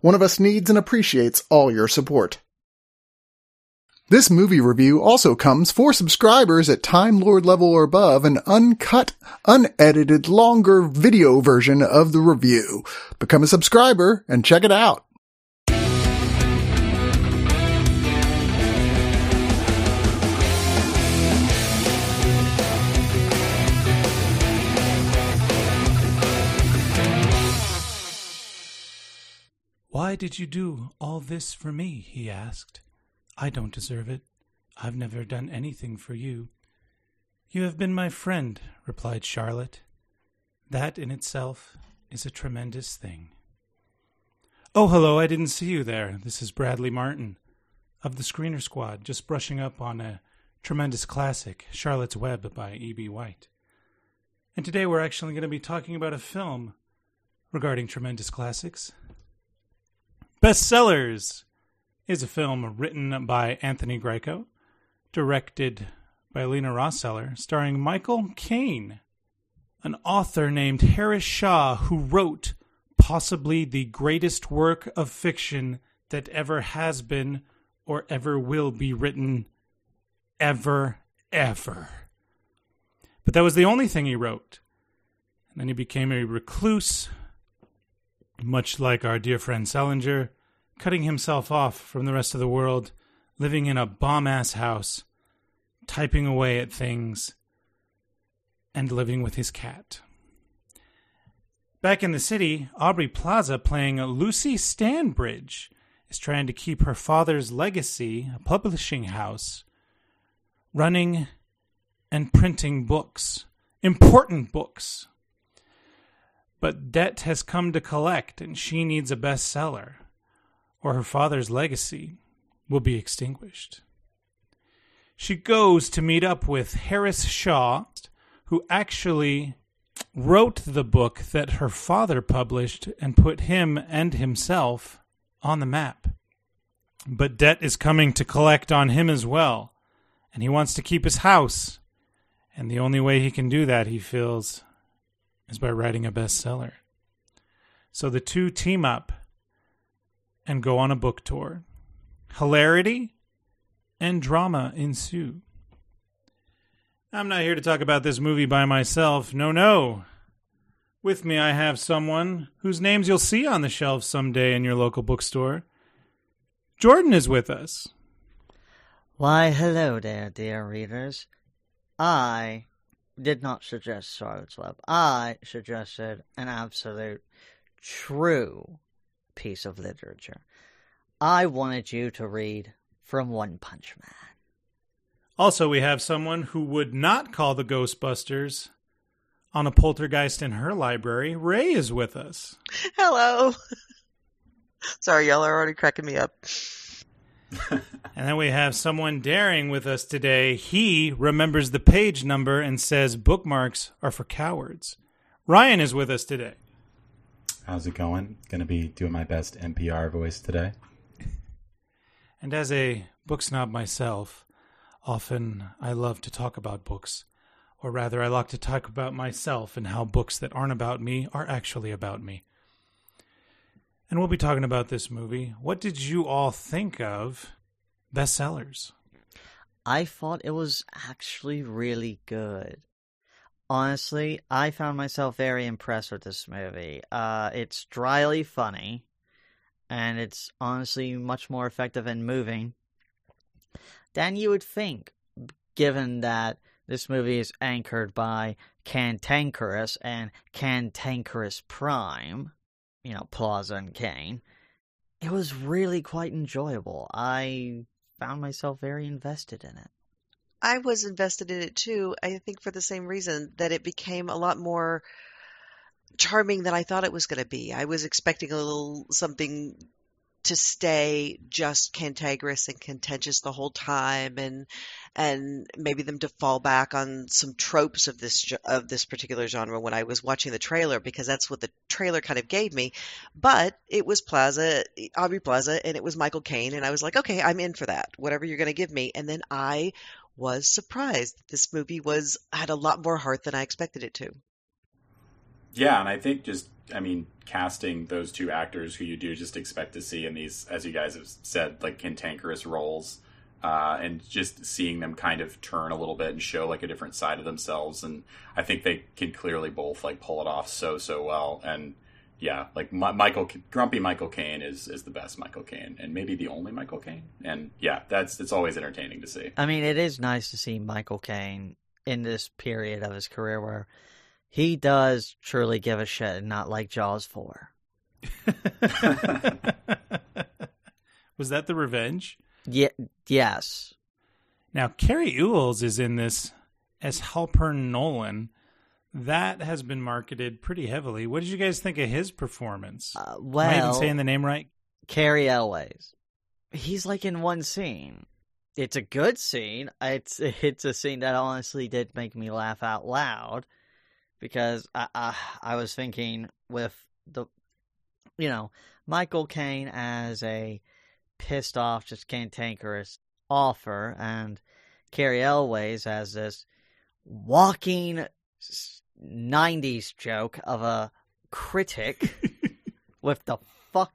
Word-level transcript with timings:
One 0.00 0.14
of 0.14 0.22
us 0.22 0.40
needs 0.40 0.70
and 0.70 0.78
appreciates 0.78 1.44
all 1.50 1.70
your 1.70 1.88
support. 1.88 2.38
This 4.10 4.28
movie 4.28 4.60
review 4.60 5.00
also 5.00 5.36
comes 5.36 5.70
for 5.70 5.92
subscribers 5.92 6.68
at 6.68 6.82
Time 6.82 7.20
Lord 7.20 7.46
level 7.46 7.68
or 7.68 7.84
above 7.84 8.24
an 8.24 8.38
uncut, 8.44 9.14
unedited, 9.44 10.26
longer 10.28 10.82
video 10.82 11.40
version 11.40 11.80
of 11.80 12.10
the 12.10 12.18
review. 12.18 12.82
Become 13.20 13.44
a 13.44 13.46
subscriber 13.46 14.24
and 14.26 14.44
check 14.44 14.64
it 14.64 14.72
out. 14.72 15.04
Why 30.00 30.16
did 30.16 30.38
you 30.38 30.46
do 30.46 30.92
all 30.98 31.20
this 31.20 31.52
for 31.52 31.72
me? 31.72 32.00
he 32.00 32.30
asked. 32.30 32.80
I 33.36 33.50
don't 33.50 33.74
deserve 33.74 34.08
it. 34.08 34.22
I've 34.78 34.96
never 34.96 35.24
done 35.24 35.50
anything 35.50 35.98
for 35.98 36.14
you. 36.14 36.48
You 37.50 37.64
have 37.64 37.76
been 37.76 37.92
my 37.92 38.08
friend, 38.08 38.58
replied 38.86 39.26
Charlotte. 39.26 39.82
That 40.70 40.98
in 40.98 41.10
itself 41.10 41.76
is 42.10 42.24
a 42.24 42.30
tremendous 42.30 42.96
thing. 42.96 43.32
Oh, 44.74 44.88
hello, 44.88 45.18
I 45.18 45.26
didn't 45.26 45.48
see 45.48 45.66
you 45.66 45.84
there. 45.84 46.18
This 46.24 46.40
is 46.40 46.50
Bradley 46.50 46.88
Martin 46.88 47.36
of 48.02 48.16
the 48.16 48.22
Screener 48.22 48.62
Squad, 48.62 49.04
just 49.04 49.26
brushing 49.26 49.60
up 49.60 49.82
on 49.82 50.00
a 50.00 50.22
tremendous 50.62 51.04
classic, 51.04 51.66
Charlotte's 51.72 52.16
Web 52.16 52.54
by 52.54 52.72
E.B. 52.72 53.10
White. 53.10 53.48
And 54.56 54.64
today 54.64 54.86
we're 54.86 55.00
actually 55.00 55.34
going 55.34 55.42
to 55.42 55.48
be 55.48 55.60
talking 55.60 55.94
about 55.94 56.14
a 56.14 56.18
film 56.18 56.72
regarding 57.52 57.86
tremendous 57.86 58.30
classics. 58.30 58.92
Bestsellers 60.42 61.44
is 62.08 62.22
a 62.22 62.26
film 62.26 62.76
written 62.78 63.26
by 63.26 63.58
Anthony 63.60 63.98
Greco, 63.98 64.46
directed 65.12 65.88
by 66.32 66.46
Lina 66.46 66.70
Roessler, 66.70 67.36
starring 67.36 67.78
Michael 67.78 68.30
Caine, 68.36 69.00
an 69.84 69.96
author 70.02 70.50
named 70.50 70.80
Harris 70.80 71.22
Shaw 71.22 71.76
who 71.76 71.98
wrote 71.98 72.54
possibly 72.96 73.66
the 73.66 73.84
greatest 73.84 74.50
work 74.50 74.90
of 74.96 75.10
fiction 75.10 75.78
that 76.08 76.30
ever 76.30 76.62
has 76.62 77.02
been 77.02 77.42
or 77.84 78.06
ever 78.08 78.38
will 78.38 78.70
be 78.70 78.94
written 78.94 79.44
ever, 80.40 81.00
ever. 81.30 81.90
But 83.26 83.34
that 83.34 83.42
was 83.42 83.56
the 83.56 83.66
only 83.66 83.88
thing 83.88 84.06
he 84.06 84.16
wrote. 84.16 84.60
And 85.50 85.60
then 85.60 85.68
he 85.68 85.74
became 85.74 86.10
a 86.10 86.24
recluse, 86.24 87.10
much 88.42 88.80
like 88.80 89.04
our 89.04 89.18
dear 89.18 89.38
friend 89.38 89.68
Salinger, 89.68 90.30
cutting 90.80 91.02
himself 91.02 91.52
off 91.52 91.78
from 91.78 92.06
the 92.06 92.12
rest 92.12 92.32
of 92.34 92.40
the 92.40 92.48
world, 92.48 92.90
living 93.38 93.66
in 93.66 93.76
a 93.76 93.86
bomb 93.86 94.26
ass 94.26 94.54
house, 94.54 95.04
typing 95.86 96.26
away 96.26 96.58
at 96.58 96.72
things, 96.72 97.34
and 98.74 98.90
living 98.90 99.22
with 99.22 99.34
his 99.34 99.50
cat. 99.50 100.00
Back 101.82 102.02
in 102.02 102.12
the 102.12 102.18
city, 102.18 102.68
Aubrey 102.76 103.08
Plaza, 103.08 103.58
playing 103.58 104.02
Lucy 104.02 104.56
Stanbridge, 104.56 105.68
is 106.08 106.18
trying 106.18 106.46
to 106.46 106.52
keep 106.52 106.82
her 106.82 106.94
father's 106.94 107.52
legacy, 107.52 108.30
a 108.34 108.38
publishing 108.38 109.04
house, 109.04 109.64
running 110.72 111.28
and 112.10 112.32
printing 112.32 112.86
books, 112.86 113.44
important 113.82 114.50
books. 114.50 115.08
But 116.58 116.90
debt 116.90 117.20
has 117.20 117.42
come 117.42 117.72
to 117.72 117.80
collect, 117.80 118.40
and 118.40 118.56
she 118.56 118.84
needs 118.84 119.10
a 119.10 119.16
bestseller, 119.16 119.99
or 120.82 120.94
her 120.94 121.02
father's 121.02 121.50
legacy 121.50 122.16
will 122.68 122.80
be 122.80 122.96
extinguished. 122.96 123.82
She 125.16 125.36
goes 125.36 125.90
to 125.90 126.00
meet 126.00 126.24
up 126.24 126.48
with 126.48 126.74
Harris 126.74 127.26
Shaw, 127.26 127.84
who 128.46 128.64
actually 128.70 129.54
wrote 130.14 130.62
the 130.64 130.84
book 130.84 131.20
that 131.32 131.50
her 131.54 131.68
father 131.68 132.22
published 132.22 132.88
and 133.00 133.16
put 133.16 133.40
him 133.40 133.78
and 133.88 134.14
himself 134.14 134.98
on 135.42 135.60
the 135.60 135.66
map. 135.66 136.08
But 137.06 137.36
debt 137.36 137.58
is 137.60 137.76
coming 137.76 138.12
to 138.14 138.24
collect 138.24 138.72
on 138.72 138.90
him 138.90 139.10
as 139.10 139.26
well, 139.26 139.74
and 140.32 140.42
he 140.42 140.48
wants 140.48 140.74
to 140.74 140.82
keep 140.82 141.04
his 141.04 141.18
house. 141.18 141.80
And 142.56 142.70
the 142.70 142.78
only 142.78 143.00
way 143.00 143.20
he 143.20 143.30
can 143.30 143.48
do 143.48 143.66
that, 143.66 143.86
he 143.86 143.98
feels, 143.98 144.64
is 145.48 145.58
by 145.58 145.70
writing 145.70 146.06
a 146.06 146.12
bestseller. 146.12 146.72
So 147.92 148.10
the 148.10 148.20
two 148.20 148.50
team 148.50 148.84
up 148.84 149.12
and 150.46 150.62
go 150.62 150.78
on 150.78 150.90
a 150.90 150.96
book 150.96 151.22
tour. 151.24 151.64
Hilarity 152.38 153.14
and 153.98 154.22
drama 154.22 154.72
ensue. 154.74 155.42
I'm 157.12 157.28
not 157.28 157.42
here 157.42 157.54
to 157.54 157.60
talk 157.60 157.80
about 157.80 158.02
this 158.02 158.20
movie 158.20 158.46
by 158.46 158.64
myself. 158.64 159.34
No, 159.34 159.50
no. 159.50 160.04
With 161.02 161.24
me, 161.24 161.38
I 161.38 161.52
have 161.52 161.78
someone 161.78 162.48
whose 162.58 162.80
names 162.80 163.08
you'll 163.08 163.18
see 163.18 163.46
on 163.46 163.62
the 163.62 163.68
shelves 163.68 164.06
someday 164.06 164.54
in 164.54 164.64
your 164.64 164.74
local 164.74 165.02
bookstore. 165.02 165.64
Jordan 166.78 167.12
is 167.12 167.28
with 167.28 167.50
us. 167.50 167.88
Why, 169.16 169.50
hello 169.50 169.98
there, 169.98 170.30
dear 170.30 170.66
readers. 170.66 171.26
I 171.98 172.66
did 173.20 173.42
not 173.42 173.64
suggest 173.64 174.16
Charlotte's 174.16 174.56
Web. 174.56 174.76
I 174.86 175.36
suggested 175.44 176.22
an 176.36 176.48
absolute 176.48 177.22
true 177.82 178.78
piece 179.34 179.64
of 179.64 179.78
literature. 179.78 180.40
I 181.20 181.46
wanted 181.46 181.92
you 181.92 182.10
to 182.12 182.26
read 182.26 182.72
from 183.02 183.30
One 183.30 183.58
Punch 183.58 183.94
Man. 184.00 184.14
Also, 185.38 185.68
we 185.68 185.80
have 185.80 186.02
someone 186.02 186.42
who 186.42 186.62
would 186.64 186.94
not 186.94 187.32
call 187.32 187.54
the 187.54 187.64
Ghostbusters 187.64 188.68
on 189.52 189.66
a 189.66 189.70
poltergeist 189.70 190.42
in 190.42 190.52
her 190.52 190.74
library. 190.74 191.34
Ray 191.34 191.72
is 191.72 191.92
with 191.92 192.16
us. 192.16 192.56
Hello. 192.96 193.52
Sorry, 195.00 195.28
y'all 195.28 195.44
are 195.44 195.54
already 195.54 195.74
cracking 195.74 196.06
me 196.06 196.16
up. 196.16 196.32
and 197.70 197.82
then 198.14 198.36
we 198.36 198.48
have 198.48 198.74
someone 198.74 199.20
daring 199.20 199.70
with 199.70 199.86
us 199.86 200.04
today. 200.04 200.56
He 200.56 201.12
remembers 201.16 201.70
the 201.70 201.80
page 201.80 202.24
number 202.24 202.60
and 202.60 202.80
says 202.80 203.16
bookmarks 203.16 203.92
are 204.02 204.10
for 204.10 204.24
cowards. 204.24 204.96
Ryan 205.46 205.80
is 205.80 205.94
with 205.94 206.10
us 206.10 206.24
today. 206.24 206.54
How's 207.70 207.86
it 207.86 207.94
going? 207.94 208.36
Going 208.48 208.58
to 208.58 208.64
be 208.64 208.88
doing 208.88 209.12
my 209.12 209.22
best 209.22 209.56
NPR 209.56 210.10
voice 210.10 210.40
today. 210.40 210.72
And 212.42 212.52
as 212.52 212.72
a 212.72 213.06
book 213.24 213.42
snob 213.42 213.70
myself, 213.70 214.44
often 215.06 215.66
I 215.80 215.92
love 215.92 216.20
to 216.22 216.32
talk 216.32 216.56
about 216.56 216.84
books. 216.84 217.26
Or 217.80 217.92
rather, 217.92 218.20
I 218.20 218.26
like 218.26 218.48
to 218.48 218.58
talk 218.58 218.88
about 218.88 219.14
myself 219.14 219.76
and 219.76 219.86
how 219.86 220.04
books 220.04 220.36
that 220.38 220.52
aren't 220.52 220.72
about 220.72 221.00
me 221.00 221.28
are 221.32 221.48
actually 221.48 221.92
about 221.92 222.20
me. 222.20 222.42
And 224.10 224.18
we'll 224.18 224.26
be 224.26 224.36
talking 224.36 224.64
about 224.64 224.88
this 224.88 225.08
movie. 225.08 225.54
What 225.62 225.80
did 225.80 226.00
you 226.00 226.26
all 226.26 226.50
think 226.50 227.00
of 227.00 227.50
bestsellers? 228.12 228.90
I 229.86 230.04
thought 230.04 230.40
it 230.42 230.50
was 230.50 230.82
actually 231.08 231.62
really 231.62 232.18
good. 232.26 232.82
Honestly, 233.70 234.40
I 234.50 234.72
found 234.72 234.96
myself 234.96 235.36
very 235.36 235.64
impressed 235.64 236.10
with 236.10 236.22
this 236.24 236.48
movie. 236.48 237.02
Uh, 237.12 237.50
it's 237.54 237.84
dryly 237.84 238.42
funny, 238.42 239.04
and 239.88 240.18
it's 240.18 240.50
honestly 240.60 241.16
much 241.16 241.48
more 241.48 241.66
effective 241.66 242.08
and 242.08 242.26
moving 242.26 242.74
than 244.14 244.34
you 244.34 244.50
would 244.50 244.64
think, 244.64 245.12
given 245.76 246.20
that 246.22 246.58
this 246.88 247.08
movie 247.08 247.38
is 247.38 247.52
anchored 247.60 248.12
by 248.12 248.56
Cantankerous 248.84 249.96
and 250.00 250.32
Cantankerous 250.52 251.62
Prime, 251.68 252.50
you 253.04 253.14
know, 253.14 253.28
Plaza 253.30 253.76
and 253.76 253.94
Caine. 253.94 254.42
It 255.20 255.30
was 255.30 255.54
really 255.54 256.02
quite 256.02 256.32
enjoyable. 256.32 257.08
I 257.14 257.84
found 258.18 258.40
myself 258.40 258.80
very 258.80 259.06
invested 259.06 259.62
in 259.62 259.76
it. 259.76 259.90
I 260.62 260.78
was 260.78 261.04
invested 261.04 261.50
in 261.50 261.62
it 261.62 261.76
too. 261.76 262.14
I 262.22 262.38
think 262.38 262.60
for 262.60 262.70
the 262.70 262.82
same 262.82 263.06
reason 263.06 263.52
that 263.56 263.72
it 263.72 263.82
became 263.82 264.28
a 264.28 264.36
lot 264.36 264.58
more 264.58 265.02
charming 266.18 266.64
than 266.64 266.74
I 266.74 266.82
thought 266.82 267.04
it 267.04 267.12
was 267.12 267.26
going 267.26 267.42
to 267.42 267.48
be. 267.48 267.72
I 267.72 267.86
was 267.86 268.04
expecting 268.04 268.52
a 268.52 268.56
little 268.56 269.06
something 269.10 269.76
to 270.42 270.56
stay 270.56 271.38
just 271.48 271.92
cantankerous 271.92 272.68
and 272.68 272.80
contentious 272.80 273.40
the 273.40 273.52
whole 273.52 273.70
time 273.70 274.38
and 274.38 274.66
and 275.14 275.66
maybe 275.76 276.02
them 276.02 276.18
to 276.18 276.30
fall 276.40 276.58
back 276.60 276.94
on 276.94 277.26
some 277.28 277.52
tropes 277.54 278.08
of 278.08 278.16
this 278.18 278.50
of 278.64 278.88
this 278.88 279.04
particular 279.04 279.46
genre 279.48 279.78
when 279.78 279.92
I 279.92 280.04
was 280.04 280.24
watching 280.24 280.50
the 280.50 280.58
trailer 280.58 280.98
because 280.98 281.26
that's 281.26 281.50
what 281.50 281.60
the 281.60 281.70
trailer 281.88 282.22
kind 282.22 282.38
of 282.38 282.48
gave 282.48 282.72
me 282.72 282.92
but 283.34 283.78
it 283.86 284.06
was 284.06 284.22
Plaza 284.22 284.84
Aubrey 285.14 285.40
Plaza 285.40 285.84
and 285.84 285.94
it 285.96 286.02
was 286.02 286.16
Michael 286.16 286.40
Caine 286.40 286.72
and 286.72 286.86
I 286.86 286.90
was 286.90 287.02
like 287.02 287.16
okay 287.16 287.42
I'm 287.42 287.60
in 287.60 287.74
for 287.74 287.86
that 287.86 288.08
whatever 288.16 288.46
you're 288.46 288.56
going 288.56 288.66
to 288.66 288.72
give 288.72 288.90
me 288.90 289.12
and 289.14 289.28
then 289.28 289.42
I 289.50 289.92
was 290.36 290.68
surprised 290.68 291.42
this 291.50 291.72
movie 291.72 292.00
was 292.00 292.38
had 292.52 292.70
a 292.70 292.74
lot 292.74 293.04
more 293.04 293.16
heart 293.16 293.44
than 293.44 293.54
I 293.54 293.62
expected 293.62 294.02
it 294.02 294.14
to. 294.14 294.32
Yeah, 295.74 296.00
and 296.00 296.08
I 296.08 296.18
think 296.18 296.44
just 296.44 296.68
I 296.94 297.00
mean 297.00 297.26
casting 297.46 298.06
those 298.06 298.32
two 298.32 298.50
actors 298.50 298.96
who 298.96 299.04
you 299.04 299.16
do 299.16 299.34
just 299.34 299.56
expect 299.56 299.92
to 299.94 300.00
see 300.00 300.26
in 300.26 300.34
these, 300.34 300.66
as 300.70 300.84
you 300.84 300.92
guys 300.92 301.14
have 301.14 301.28
said, 301.42 301.82
like 301.82 301.98
cantankerous 301.98 302.66
roles, 302.66 303.20
uh, 303.62 303.98
and 304.00 304.28
just 304.28 304.64
seeing 304.64 305.00
them 305.00 305.14
kind 305.14 305.40
of 305.40 305.60
turn 305.60 305.92
a 305.92 305.96
little 305.98 306.14
bit 306.14 306.30
and 306.30 306.42
show 306.42 306.66
like 306.68 306.82
a 306.82 306.86
different 306.86 307.14
side 307.14 307.38
of 307.38 307.44
themselves, 307.44 308.02
and 308.02 308.24
I 308.56 308.62
think 308.62 308.82
they 308.82 309.04
can 309.16 309.32
clearly 309.32 309.70
both 309.70 310.02
like 310.02 310.20
pull 310.20 310.40
it 310.40 310.46
off 310.46 310.68
so 310.68 310.98
so 310.98 311.22
well, 311.22 311.60
and 311.64 311.94
yeah, 312.40 312.66
like 312.74 312.92
M- 312.92 313.16
Michael 313.16 313.48
Grumpy 313.70 314.00
Michael 314.00 314.28
Caine 314.28 314.62
is 314.62 314.88
is 314.88 315.04
the 315.04 315.10
best 315.10 315.38
Michael 315.38 315.62
Caine, 315.62 315.96
and 316.00 316.12
maybe 316.12 316.34
the 316.34 316.48
only 316.48 316.72
Michael 316.72 316.98
Caine, 316.98 317.24
and 317.44 317.70
yeah, 317.78 318.00
that's 318.08 318.40
it's 318.40 318.52
always 318.52 318.76
entertaining 318.76 319.20
to 319.20 319.26
see. 319.26 319.52
I 319.56 319.66
mean, 319.66 319.84
it 319.84 319.98
is 319.98 320.18
nice 320.18 320.50
to 320.50 320.56
see 320.56 320.78
Michael 320.78 321.18
Caine 321.18 321.76
in 322.06 322.22
this 322.22 322.48
period 322.48 323.02
of 323.02 323.14
his 323.14 323.28
career 323.28 323.60
where 323.60 323.86
he 324.48 324.76
does 324.76 325.36
truly 325.40 325.78
give 325.78 326.00
a 326.00 326.06
shit 326.06 326.36
and 326.38 326.48
not 326.48 326.68
like 326.68 326.90
Jaws 326.90 327.24
4. 327.24 327.70
Was 331.38 331.48
that 331.50 331.66
the 331.66 331.74
revenge? 331.74 332.36
Yeah, 332.66 332.88
yes. 333.26 333.94
Now, 334.74 334.88
Cary 334.88 335.38
Elwes 335.38 335.82
is 335.82 335.98
in 335.98 336.16
this 336.16 336.52
as 337.00 337.20
Halpern 337.20 337.90
Nolan. 337.90 338.50
That 339.12 339.60
has 339.62 339.82
been 339.82 340.00
marketed 340.00 340.62
pretty 340.62 340.86
heavily. 340.86 341.26
What 341.26 341.40
did 341.40 341.48
you 341.48 341.56
guys 341.56 341.80
think 341.80 341.98
of 341.98 342.08
his 342.08 342.30
performance? 342.30 343.14
Uh, 343.16 343.36
well, 343.40 343.68
Am 343.68 343.74
I 343.74 343.88
even 343.88 343.94
saying 344.00 344.16
the 344.16 344.24
name 344.24 344.44
right? 344.44 344.68
Cary 345.08 345.48
Elwes. 345.48 346.14
He's 346.70 347.04
like 347.04 347.24
in 347.24 347.42
one 347.42 347.62
scene. 347.62 348.26
It's 348.76 348.94
a 348.94 349.02
good 349.02 349.36
scene. 349.36 349.90
It's 350.00 350.38
it's 350.38 350.84
a 350.84 350.94
scene 350.94 351.20
that 351.20 351.34
honestly 351.34 351.88
did 351.88 352.14
make 352.14 352.36
me 352.36 352.52
laugh 352.52 352.84
out 352.84 353.04
loud 353.04 353.66
because 354.38 354.86
I, 354.94 355.08
I, 355.14 355.34
I 355.60 355.74
was 355.76 355.94
thinking 355.94 356.48
with 356.68 356.94
the, 357.26 357.46
you 358.38 358.48
know, 358.48 358.70
Michael 359.06 359.46
Caine 359.46 359.90
as 359.92 360.42
a 360.44 360.80
pissed 361.38 361.76
off, 361.76 362.06
just 362.06 362.28
cantankerous 362.28 363.18
offer, 363.50 364.14
and 364.18 364.60
Cary 365.10 365.42
Elwes 365.42 366.06
as 366.06 366.32
this 366.32 366.64
walking 367.24 368.24
'90s 369.22 370.16
joke 370.16 370.58
of 370.64 370.82
a 370.82 371.10
critic 371.50 372.34
with 373.22 373.44
the 373.44 373.58
fuck, 373.92 374.12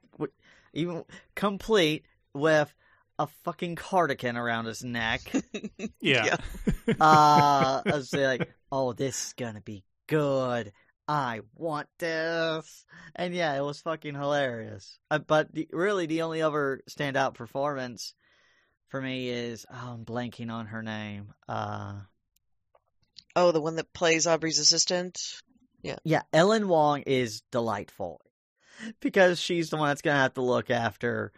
even 0.72 1.04
complete 1.34 2.04
with 2.34 2.72
a 3.18 3.26
fucking 3.44 3.76
cardigan 3.76 4.36
around 4.36 4.66
his 4.66 4.84
neck. 4.84 5.20
yeah. 6.00 6.24
yeah. 6.26 6.36
uh, 7.00 7.82
I 7.84 7.92
was 7.92 8.12
like, 8.12 8.52
oh, 8.70 8.92
this 8.92 9.28
is 9.28 9.32
gonna 9.34 9.62
be 9.62 9.84
good. 10.06 10.72
I 11.08 11.40
want 11.54 11.88
this. 11.98 12.84
And 13.14 13.34
yeah, 13.34 13.56
it 13.56 13.62
was 13.62 13.80
fucking 13.80 14.14
hilarious. 14.14 14.98
Uh, 15.10 15.18
but 15.20 15.52
the, 15.54 15.68
really, 15.72 16.06
the 16.06 16.22
only 16.22 16.42
other 16.42 16.82
standout 16.90 17.34
performance 17.34 18.14
for 18.88 19.00
me 19.00 19.28
is 19.28 19.66
oh, 19.70 19.92
I'm 19.94 20.04
blanking 20.04 20.50
on 20.50 20.66
her 20.66 20.82
name. 20.82 21.32
Uh, 21.48 22.00
oh, 23.36 23.52
the 23.52 23.60
one 23.60 23.76
that 23.76 23.92
plays 23.92 24.26
Aubrey's 24.26 24.58
assistant. 24.58 25.20
Yeah, 25.82 25.96
yeah. 26.04 26.22
Ellen 26.32 26.66
Wong 26.68 27.02
is 27.02 27.42
delightful 27.52 28.20
because 29.00 29.38
she's 29.38 29.70
the 29.70 29.76
one 29.76 29.88
that's 29.88 30.02
gonna 30.02 30.16
have 30.18 30.34
to 30.34 30.42
look 30.42 30.70
after 30.70 31.32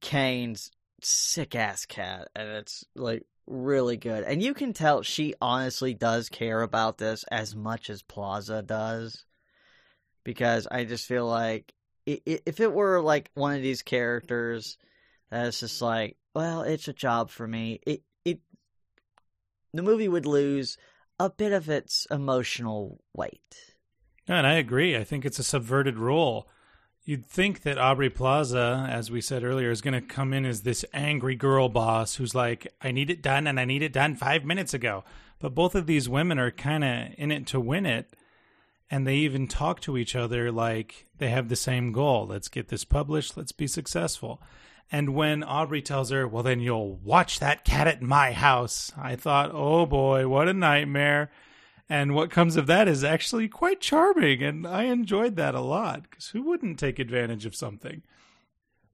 Caine's 0.00 0.70
sick 1.02 1.54
ass 1.54 1.86
cat, 1.86 2.28
and 2.34 2.48
it's 2.48 2.84
like 2.96 3.24
really 3.46 3.96
good. 3.96 4.24
And 4.24 4.42
you 4.42 4.54
can 4.54 4.72
tell 4.72 5.02
she 5.02 5.34
honestly 5.40 5.94
does 5.94 6.28
care 6.28 6.62
about 6.62 6.98
this 6.98 7.24
as 7.30 7.54
much 7.54 7.90
as 7.90 8.02
Plaza 8.02 8.62
does. 8.62 9.24
Because 10.24 10.66
I 10.70 10.84
just 10.84 11.06
feel 11.06 11.26
like 11.26 11.74
if 12.06 12.60
it 12.60 12.72
were 12.72 13.00
like 13.02 13.30
one 13.34 13.54
of 13.54 13.62
these 13.62 13.82
characters 13.82 14.78
that's 15.30 15.60
just 15.60 15.82
like, 15.82 16.16
well, 16.34 16.62
it's 16.62 16.88
a 16.88 16.92
job 16.94 17.30
for 17.30 17.46
me, 17.46 17.80
it 17.86 18.02
it 18.24 18.40
the 19.74 19.82
movie 19.82 20.08
would 20.08 20.26
lose 20.26 20.78
a 21.18 21.30
bit 21.30 21.52
of 21.52 21.68
its 21.68 22.06
emotional 22.10 23.00
weight. 23.14 23.74
And 24.26 24.46
I 24.46 24.54
agree. 24.54 24.96
I 24.96 25.04
think 25.04 25.24
it's 25.24 25.38
a 25.38 25.44
subverted 25.44 25.98
role. 25.98 26.48
You'd 27.04 27.26
think 27.26 27.62
that 27.62 27.76
Aubrey 27.76 28.08
Plaza, 28.08 28.86
as 28.90 29.10
we 29.10 29.20
said 29.20 29.44
earlier, 29.44 29.70
is 29.70 29.82
going 29.82 29.94
to 29.94 30.00
come 30.00 30.32
in 30.32 30.46
as 30.46 30.62
this 30.62 30.84
angry 30.94 31.34
girl 31.34 31.68
boss 31.68 32.14
who's 32.14 32.34
like, 32.34 32.66
I 32.80 32.92
need 32.92 33.10
it 33.10 33.22
done 33.22 33.46
and 33.46 33.60
I 33.60 33.66
need 33.66 33.82
it 33.82 33.92
done 33.92 34.16
five 34.16 34.44
minutes 34.44 34.72
ago. 34.72 35.04
But 35.38 35.54
both 35.54 35.74
of 35.74 35.86
these 35.86 36.08
women 36.08 36.38
are 36.38 36.50
kind 36.50 36.82
of 36.82 37.08
in 37.18 37.30
it 37.30 37.46
to 37.48 37.60
win 37.60 37.84
it. 37.84 38.16
And 38.90 39.06
they 39.06 39.16
even 39.16 39.48
talk 39.48 39.80
to 39.80 39.98
each 39.98 40.16
other 40.16 40.50
like 40.50 41.06
they 41.18 41.28
have 41.28 41.48
the 41.48 41.56
same 41.56 41.92
goal. 41.92 42.26
Let's 42.26 42.48
get 42.48 42.68
this 42.68 42.84
published. 42.84 43.36
Let's 43.36 43.52
be 43.52 43.66
successful. 43.66 44.40
And 44.92 45.14
when 45.14 45.42
Aubrey 45.42 45.82
tells 45.82 46.10
her, 46.10 46.28
well, 46.28 46.42
then 46.42 46.60
you'll 46.60 46.96
watch 46.96 47.40
that 47.40 47.64
cat 47.64 47.86
at 47.86 48.02
my 48.02 48.32
house, 48.32 48.92
I 48.96 49.16
thought, 49.16 49.50
oh 49.52 49.86
boy, 49.86 50.28
what 50.28 50.48
a 50.48 50.52
nightmare. 50.52 51.30
And 51.88 52.14
what 52.14 52.30
comes 52.30 52.56
of 52.56 52.66
that 52.68 52.88
is 52.88 53.04
actually 53.04 53.48
quite 53.48 53.80
charming, 53.80 54.42
and 54.42 54.66
I 54.66 54.84
enjoyed 54.84 55.36
that 55.36 55.54
a 55.54 55.60
lot, 55.60 56.04
because 56.04 56.28
who 56.28 56.42
wouldn't 56.42 56.78
take 56.78 56.98
advantage 56.98 57.44
of 57.44 57.54
something? 57.54 58.02